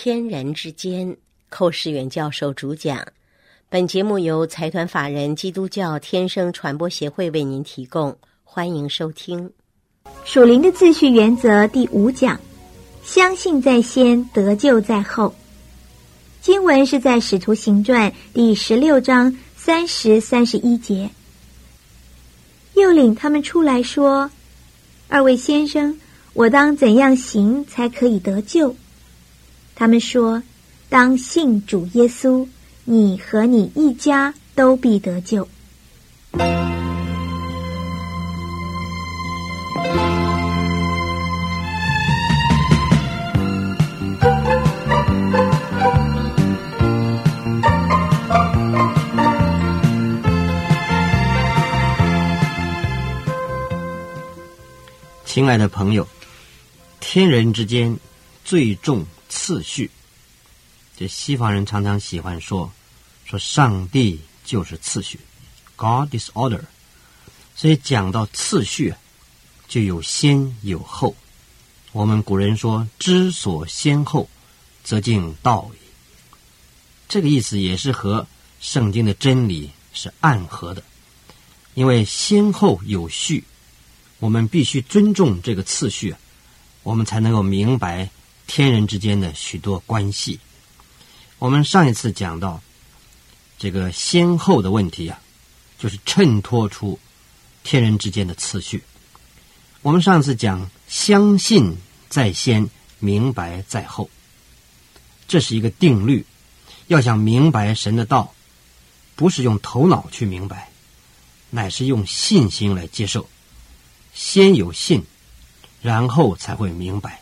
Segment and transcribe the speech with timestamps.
[0.00, 1.16] 天人之间，
[1.48, 3.04] 寇世远教授主讲。
[3.68, 9.50] 本节目由财团法人基督教天生传播协会为您提供，欢迎收听。
[10.24, 12.40] 属灵的秩序原则第五讲：
[13.02, 15.34] 相信在先，得救在后。
[16.40, 21.10] 经文是在《使徒行传》第十六章三十、三十一节。
[22.74, 24.30] 又领他们出来说
[25.10, 25.98] ：“二位先生，
[26.34, 28.76] 我当怎样行才可以得救？”
[29.80, 30.42] 他们说
[30.90, 32.48] ：“当信主耶稣，
[32.84, 35.46] 你和你一家都必得救。”
[55.24, 56.04] 亲爱的朋友，
[56.98, 57.96] 天人之间
[58.44, 59.06] 最重。
[59.28, 59.90] 次序，
[60.96, 62.72] 这西方人常常喜欢说，
[63.24, 65.20] 说上帝就是次序
[65.76, 66.62] ，God is order。
[67.54, 68.94] 所以讲到次序，
[69.68, 71.14] 就有先有后。
[71.92, 74.28] 我们古人说“知所先后，
[74.84, 75.78] 则近道矣”，
[77.08, 78.26] 这个意思也是和
[78.60, 80.82] 圣经的真理是暗合的。
[81.74, 83.44] 因为先后有序，
[84.18, 86.14] 我们必须尊重这个次序，
[86.82, 88.10] 我们才能够明白。
[88.48, 90.40] 天人之间的许多关系，
[91.38, 92.60] 我们上一次讲到
[93.58, 95.20] 这个先后的问题啊，
[95.78, 96.98] 就是衬托出
[97.62, 98.82] 天人之间的次序。
[99.82, 101.76] 我们上次讲相信
[102.08, 104.08] 在先，明白在后，
[105.28, 106.24] 这是一个定律。
[106.86, 108.34] 要想明白神的道，
[109.14, 110.70] 不是用头脑去明白，
[111.50, 113.28] 乃是用信心来接受。
[114.14, 115.04] 先有信，
[115.82, 117.20] 然后才会明白。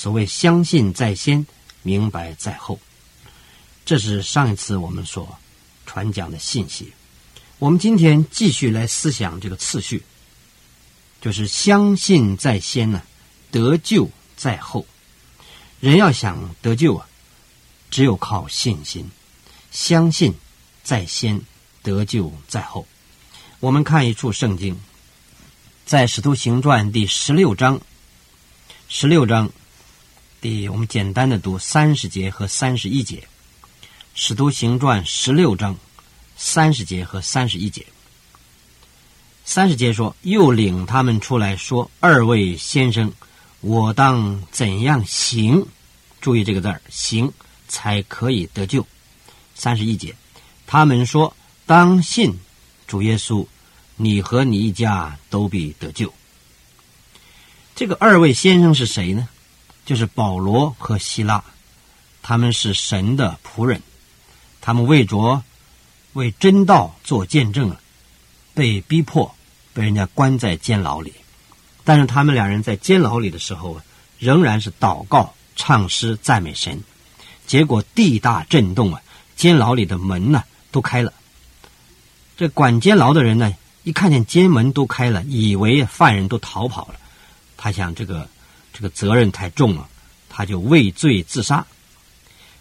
[0.00, 1.46] 所谓相信在先，
[1.82, 2.80] 明白在后，
[3.84, 5.38] 这是上一次我们所
[5.84, 6.90] 传讲的信息。
[7.58, 10.02] 我们今天继续来思想这个次序，
[11.20, 13.02] 就是相信在先呢，
[13.50, 14.86] 得救在后。
[15.80, 17.06] 人要想得救啊，
[17.90, 19.10] 只有靠信心，
[19.70, 20.34] 相信
[20.82, 21.42] 在先，
[21.82, 22.86] 得救在后。
[23.58, 24.80] 我们看一处圣经，
[25.84, 27.78] 在《使徒行传》第十六章，
[28.88, 29.50] 十六章。
[30.40, 33.16] 第，我们简单的读三十节和三十一节，
[34.14, 35.76] 《使徒行传》十六章
[36.34, 37.84] 三十节和三十一节。
[39.44, 43.12] 三十节说：“又领他们出来说，二位先生，
[43.60, 45.66] 我当怎样行？
[46.22, 47.30] 注意这个字儿，行
[47.68, 48.86] 才可以得救。”
[49.54, 50.16] 三十一节，
[50.66, 51.36] 他们说
[51.66, 52.34] ：“当信
[52.86, 53.46] 主耶稣，
[53.96, 56.10] 你和你一家都必得救。”
[57.76, 59.28] 这个二位先生是谁呢？
[59.90, 61.42] 就是保罗和希拉，
[62.22, 63.82] 他们是神的仆人，
[64.60, 65.42] 他们为着
[66.12, 67.80] 为真道做见证了，
[68.54, 69.34] 被逼迫，
[69.74, 71.12] 被人家关在监牢里。
[71.82, 73.80] 但是他们两人在监牢里的时候，
[74.20, 76.84] 仍然是祷告、唱诗、赞美神。
[77.48, 79.02] 结果地大震动啊，
[79.34, 81.12] 监牢里的门呢都开了。
[82.36, 83.52] 这管监牢的人呢，
[83.82, 86.94] 一看见监门都开了，以为犯人都逃跑了，
[87.56, 88.28] 他想这个。
[88.80, 89.86] 这个责任太重了，
[90.30, 91.66] 他就畏罪自杀。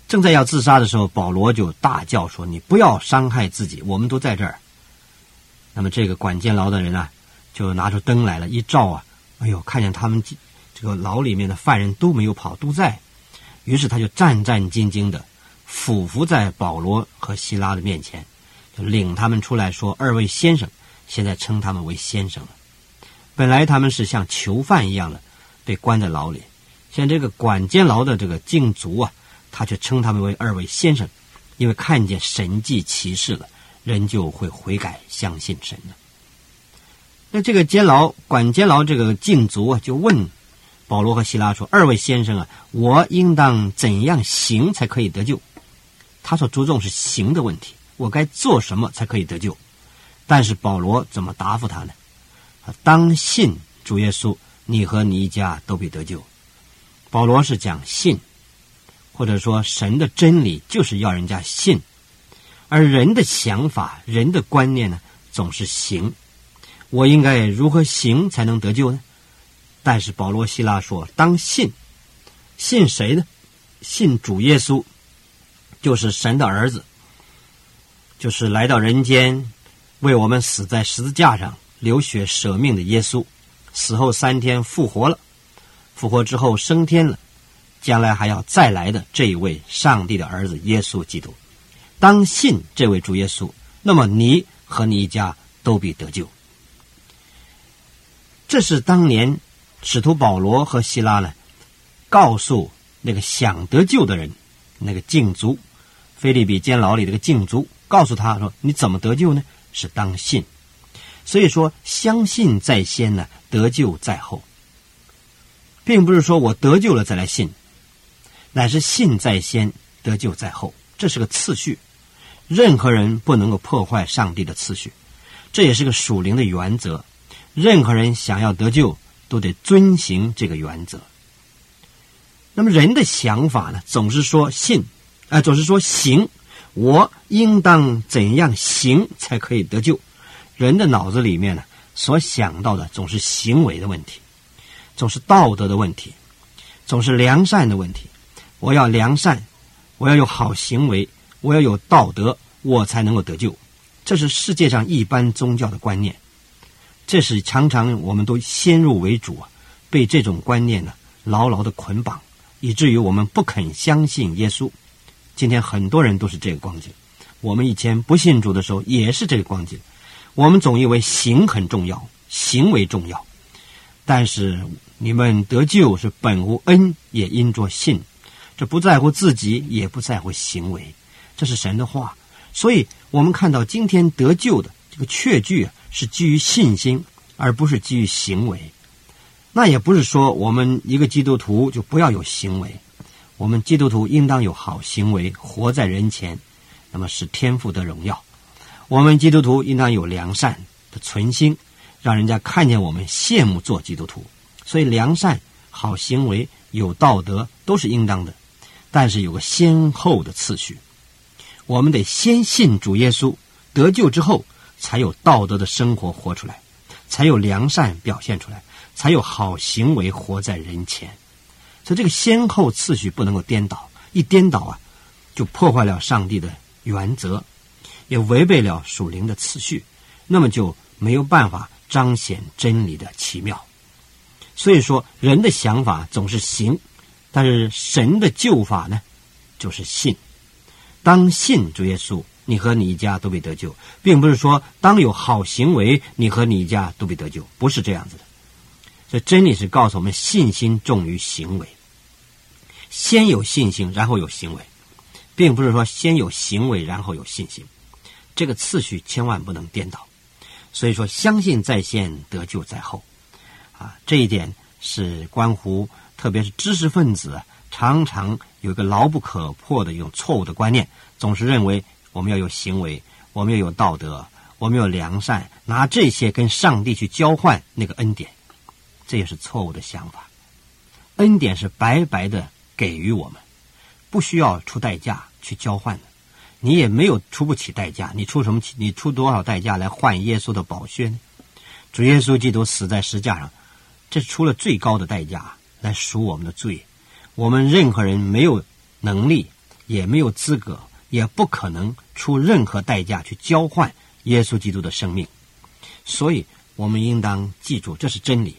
[0.06, 4.60] 正在要自杀的时候，保罗就大叫说：“你不要伤害自己，我们都在这儿。”
[5.74, 7.10] 那么这个管监牢的人啊，
[7.54, 9.06] 就拿出灯来了，一照啊，
[9.38, 10.22] 哎呦，看见他们
[10.76, 13.00] 这个牢里面的犯人都没有跑，都在。
[13.64, 15.24] 于是他就战战兢兢的
[15.66, 18.26] 俯伏在保罗和希拉的面前，
[18.78, 20.68] 就领他们出来说：“二位先生，
[21.08, 22.50] 现在称他们为先生了。
[23.38, 25.22] 本来他们是像囚犯一样的。”
[25.70, 26.42] 被关在牢里，
[26.92, 29.12] 像这个管监牢的这个禁足啊，
[29.52, 31.08] 他却称他们为二位先生，
[31.58, 33.48] 因为看见神迹奇事了，
[33.84, 35.94] 人就会悔改相信神的。
[37.30, 40.28] 那这个监牢管监牢这个禁足啊，就问
[40.88, 45.40] 保罗和希拉说：“二位先生啊，我应当怎样行才可以得救？”
[46.24, 49.56] 他所注重是行的问题，我该做什么才可以得救？
[50.26, 51.94] 但是保罗怎么答复他呢？
[52.82, 54.36] 当信主耶稣。
[54.72, 56.24] 你和你一家都必得救。
[57.10, 58.20] 保罗是讲信，
[59.14, 61.82] 或者说神的真理就是要人家信，
[62.68, 65.02] 而人的想法、人的观念呢，
[65.32, 66.14] 总是行。
[66.92, 69.00] 我应该如何行才能得救呢？
[69.82, 71.74] 但是保罗、希拉说，当信，
[72.60, 73.26] 信谁呢？
[73.82, 74.84] 信主耶稣，
[75.82, 76.86] 就是神的儿子，
[78.20, 79.52] 就是来到人间
[80.02, 83.26] 为我们死在十字架上流血舍命的耶稣。
[83.80, 85.18] 死后三天复活了，
[85.96, 87.18] 复活之后升天了，
[87.82, 91.34] 将来还要再来的这一位上帝的儿子耶稣基督。
[91.98, 93.50] 当信这位主耶稣，
[93.82, 96.28] 那么你和你一家都必得救。
[98.50, 99.40] 这是当年
[99.82, 101.34] 使徒保罗和希拉呢，
[102.10, 102.70] 告诉
[103.02, 104.30] 那个想得救的人，
[104.78, 105.58] 那个禁足，
[106.18, 109.42] 菲利比监牢里这个禁足，告诉他说：“你怎么得救呢？
[109.72, 110.44] 是当信。
[111.30, 114.42] 所以说，相信在先呢，得救在后，
[115.84, 117.52] 并不是说我得救了再来信，
[118.52, 119.72] 乃是信在先，
[120.02, 121.78] 得救在后，这是个次序。
[122.48, 124.92] 任何人不能够破坏上帝的次序，
[125.54, 127.06] 这也是个属灵的原则。
[127.54, 128.98] 任何人想要得救，
[129.28, 131.00] 都得遵行这个原则。
[132.56, 134.84] 那么人的想法呢，总是说信，
[135.30, 136.28] 啊，总是说行，
[136.74, 140.00] 我应当怎样行才可以得救？
[140.60, 141.64] 人的脑子里面呢，
[141.96, 144.20] 所想到的总是行为的问题，
[144.98, 146.14] 总是道德的问题，
[146.86, 148.08] 总是良善的问题。
[148.60, 149.42] 我要良善，
[149.98, 151.08] 我要有好行为，
[151.40, 153.56] 我要有道德，我才能够得救。
[154.04, 156.14] 这是世界上一般宗教的观念，
[157.08, 159.48] 这是常常我们都先入为主啊，
[159.90, 160.92] 被这种观念呢
[161.24, 162.20] 牢牢的捆绑，
[162.60, 164.70] 以至于我们不肯相信耶稣。
[165.38, 166.92] 今天很多人都是这个光景，
[167.40, 169.80] 我们以前不信主的时候也是这个光景。
[170.36, 173.26] 我们总以为行很重要，行为重要，
[174.06, 174.60] 但是
[174.98, 178.02] 你们得救是本无恩，也因着信，
[178.56, 180.94] 这不在乎自己，也不在乎行为，
[181.36, 182.16] 这是神的话。
[182.54, 187.04] 所以，我们看到今天得救的这个确据啊，是基于信心，
[187.38, 188.72] 而不是基于行为。
[189.52, 192.80] 那也不是说我们一个基督徒就不要有行为，
[193.38, 196.40] 我们基督徒应当有好行为，活在人前，
[196.92, 198.24] 那么使天父的荣耀。
[198.90, 201.56] 我们基督徒应当有良善的存心，
[202.02, 204.26] 让人家看见我们羡慕做基督徒。
[204.66, 205.40] 所以，良善、
[205.70, 208.34] 好行为、有道德都是应当的，
[208.90, 210.80] 但是有个先后的次序。
[211.68, 213.36] 我们得先信主耶稣，
[213.74, 214.44] 得救之后，
[214.80, 216.60] 才有道德的生活活出来，
[217.08, 218.64] 才有良善表现出来，
[218.96, 221.16] 才有好行为活在人前。
[221.84, 224.80] 所以，这个先后次序不能够颠倒，一颠倒啊，
[225.36, 226.52] 就破坏了上帝的
[226.82, 227.44] 原则。
[228.10, 229.86] 也违背了属灵的次序，
[230.28, 233.66] 那么就没有办法彰显真理的奇妙。
[234.56, 236.78] 所以说，人的想法总是行，
[237.32, 239.02] 但是神的救法呢，
[239.58, 240.18] 就是信。
[241.02, 243.74] 当信主耶稣，你和你一家都被得救，
[244.04, 248.24] 并不是说当有好行为，你和你一家都被得救，不是这样子的。
[249.10, 251.68] 所以真理是告诉我们，信心重于行为。
[252.90, 254.64] 先有信心，然后有行为，
[255.36, 257.66] 并不是说先有行为，然后有信心。
[258.40, 260.08] 这个次序千万不能颠倒，
[260.72, 263.04] 所以说相信在先，得救在后，
[263.78, 270.88] 啊，这一点是关乎，特别是知识分子常常有一个牢不可破的一种错误的观念，
[271.18, 271.84] 总是认为
[272.14, 273.04] 我们要有行为，
[273.34, 274.26] 我们要有道德，
[274.58, 278.32] 我们要良善，拿这些跟上帝去交换那个恩典，
[279.06, 280.30] 这也是错误的想法。
[281.18, 282.48] 恩典是白白的
[282.78, 283.42] 给予我们，
[284.10, 286.04] 不需要出代价去交换的。
[286.60, 288.62] 你也没有出不起代价，你出什么？
[288.76, 291.20] 你出多少代价来换耶稣的宝血呢？
[291.94, 293.50] 主耶稣基督死在石架上，
[294.10, 296.86] 这出了最高的代价来赎我们的罪。
[297.36, 298.64] 我们任何人没有
[299.00, 299.48] 能力，
[299.88, 303.94] 也没有资格，也不可能出任何代价去交换
[304.24, 305.26] 耶稣基督的生命。
[306.04, 306.46] 所以，
[306.76, 308.58] 我们应当记住，这是真理。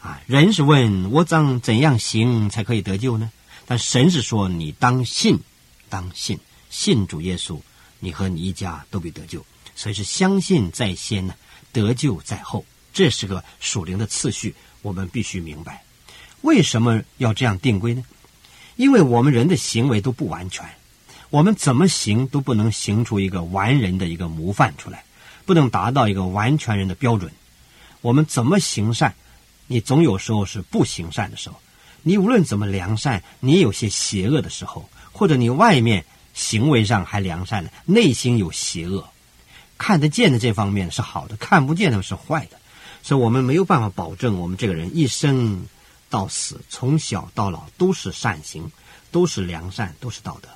[0.00, 3.30] 啊，人是问我怎怎样行才可以得救呢？
[3.66, 5.38] 但神是说，你当信，
[5.88, 6.40] 当信。
[6.72, 7.60] 信主耶稣，
[8.00, 9.44] 你和你一家都必得救。
[9.76, 11.34] 所以是相信在先呢，
[11.70, 15.84] 得救在后，这是个属灵的次序，我们必须明白。
[16.40, 18.02] 为什么要这样定规呢？
[18.76, 20.66] 因为我们人的行为都不完全，
[21.30, 25.04] 我们怎么行都不能行出一个完人的一个模范出来，
[25.44, 27.30] 不能达到一个完全人的标准。
[28.00, 29.14] 我们怎么行善，
[29.66, 31.56] 你总有时候是不行善的时候；
[32.02, 36.04] 你无论怎么良善，你有些邪恶的时候，或者你外面。
[36.34, 39.08] 行为上还良善呢，内心有邪恶，
[39.78, 42.58] 看得见的这方面是好的，看不见的是坏的，
[43.02, 45.66] 所以我们没有办法保证我们这个人一生
[46.08, 48.70] 到死，从小到老都是善行，
[49.10, 50.48] 都是良善，都是道德。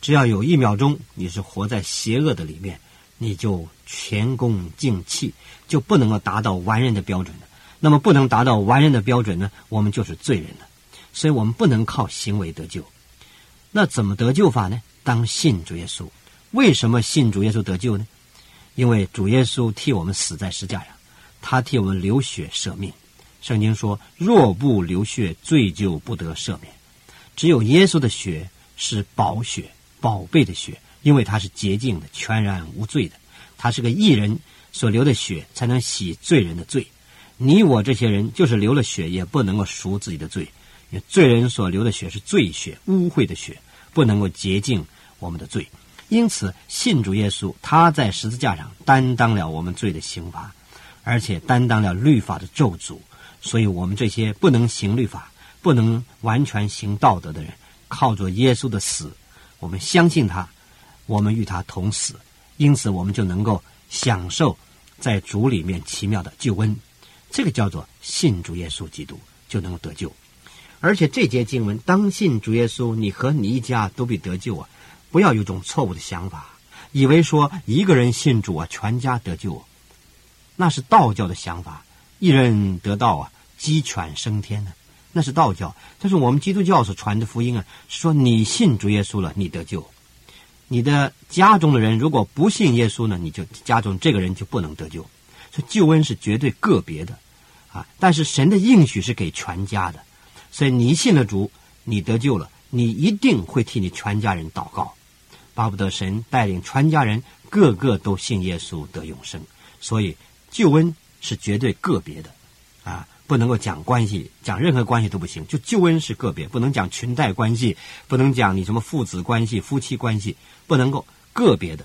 [0.00, 2.78] 只要有一秒钟你是活在邪恶的里面，
[3.16, 5.34] 你就前功尽弃，
[5.66, 7.46] 就不能够达到完人的标准了。
[7.80, 10.66] 那么不能达到完人的标准呢，我们就是罪人了。
[11.12, 12.84] 所以我们不能靠行为得救。
[13.72, 14.80] 那怎么得救法呢？
[15.08, 16.06] 当信主耶稣，
[16.50, 18.06] 为什么信主耶稣得救呢？
[18.74, 20.88] 因为主耶稣替我们死在石架上，
[21.40, 22.92] 他替我们流血舍命。
[23.40, 26.70] 圣经说：“若不流血，罪就不得赦免。”
[27.36, 33.16] 只有耶稣的血是宝血、宝贝的血，因为它是洁净的、全然无罪的。
[33.56, 34.38] 他是个义人
[34.72, 36.86] 所流的血，才能洗罪人的罪。
[37.38, 40.42] 你我这些人，就是流了血，也不能够赎自己的罪。
[40.90, 43.58] 因为罪人所流的血是罪血、污秽的血，
[43.94, 44.84] 不能够洁净
[45.18, 45.68] 我们的罪。
[46.08, 50.54] 因此，信主耶稣，他在十字架上担当了我们罪的刑罚，
[51.04, 52.98] 而且担当了律法的咒诅。
[53.40, 57.52] 所以，我们这些不能行律法、不能完全行道德的人，
[57.88, 59.12] 靠着耶稣的死，
[59.58, 60.48] 我们相信他，
[61.06, 62.14] 我们与他同死，
[62.56, 64.56] 因此我们就能够享受
[64.98, 66.74] 在主里面奇妙的救恩。
[67.30, 70.10] 这个叫做信主耶稣基督就能够得救。
[70.80, 74.68] 而且这节经文，当信主耶稣，你和你一家都必得救啊！
[75.10, 76.46] 不要有种错误的想法，
[76.92, 79.64] 以为说一个人信主啊，全家得救，
[80.56, 81.84] 那是道教的想法。
[82.18, 84.72] 一人得道啊，鸡犬升天呢，
[85.12, 85.74] 那是道教。
[86.00, 89.80] 但是我们基督教所传的福音啊，说你信主耶稣了，你得救；
[90.66, 95.02] 你的家中的人如果不信耶稣呢，你就家中这个人就不能得救。
[95.52, 97.16] 所以救恩是绝对个别的
[97.72, 100.00] 啊，但是神的应许是给全家的。
[100.50, 101.50] 所以你信了主，
[101.84, 104.94] 你得救了，你一定会替你全家人祷告。
[105.58, 109.40] 巴不得神带领全家人个个都信耶稣得永生，
[109.80, 110.16] 所以
[110.52, 112.30] 救恩是绝对个别的，
[112.84, 115.44] 啊，不能够讲关系，讲任何关系都不行。
[115.48, 120.36] 就救恩是个别，不能讲裙带关系，不能讲你什么父子关系、夫妻关系，
[120.68, 121.84] 不能够个别的，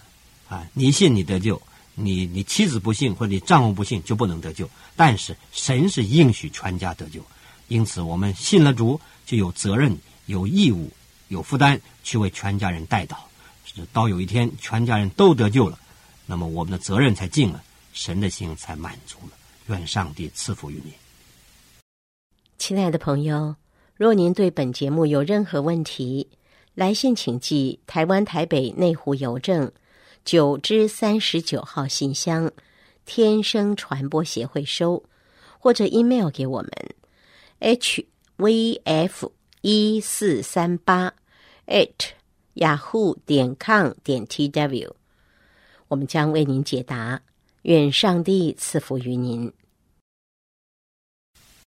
[0.50, 1.60] 啊，你信你得救，
[1.96, 4.70] 你你妻子不信或者你丈夫不信就不能得救。
[4.96, 7.26] 但是神是应许全家得救，
[7.70, 10.92] 因此我们信了主就有责任、有义务、
[11.28, 13.16] 有负担去为全家人代祷。
[13.92, 15.80] 到有一天全家人都得救了，
[16.26, 17.64] 那么我们的责任才尽了，
[17.94, 19.38] 神的心才满足了。
[19.68, 20.94] 愿上帝赐福于你，
[22.58, 23.56] 亲爱的朋友。
[23.96, 26.28] 若您对本节目有任何问题，
[26.74, 29.72] 来信请寄台湾台北内湖邮政
[30.26, 32.52] 九之三十九号信箱，
[33.06, 35.04] 天生传播协会收，
[35.60, 36.72] 或者 email 给我们
[37.60, 41.14] h v f 一四三八
[41.68, 41.90] at。
[42.56, 44.92] Yahoo 点 com 点 tw，
[45.88, 47.22] 我们将为您解答。
[47.64, 49.52] 愿上帝赐福于您。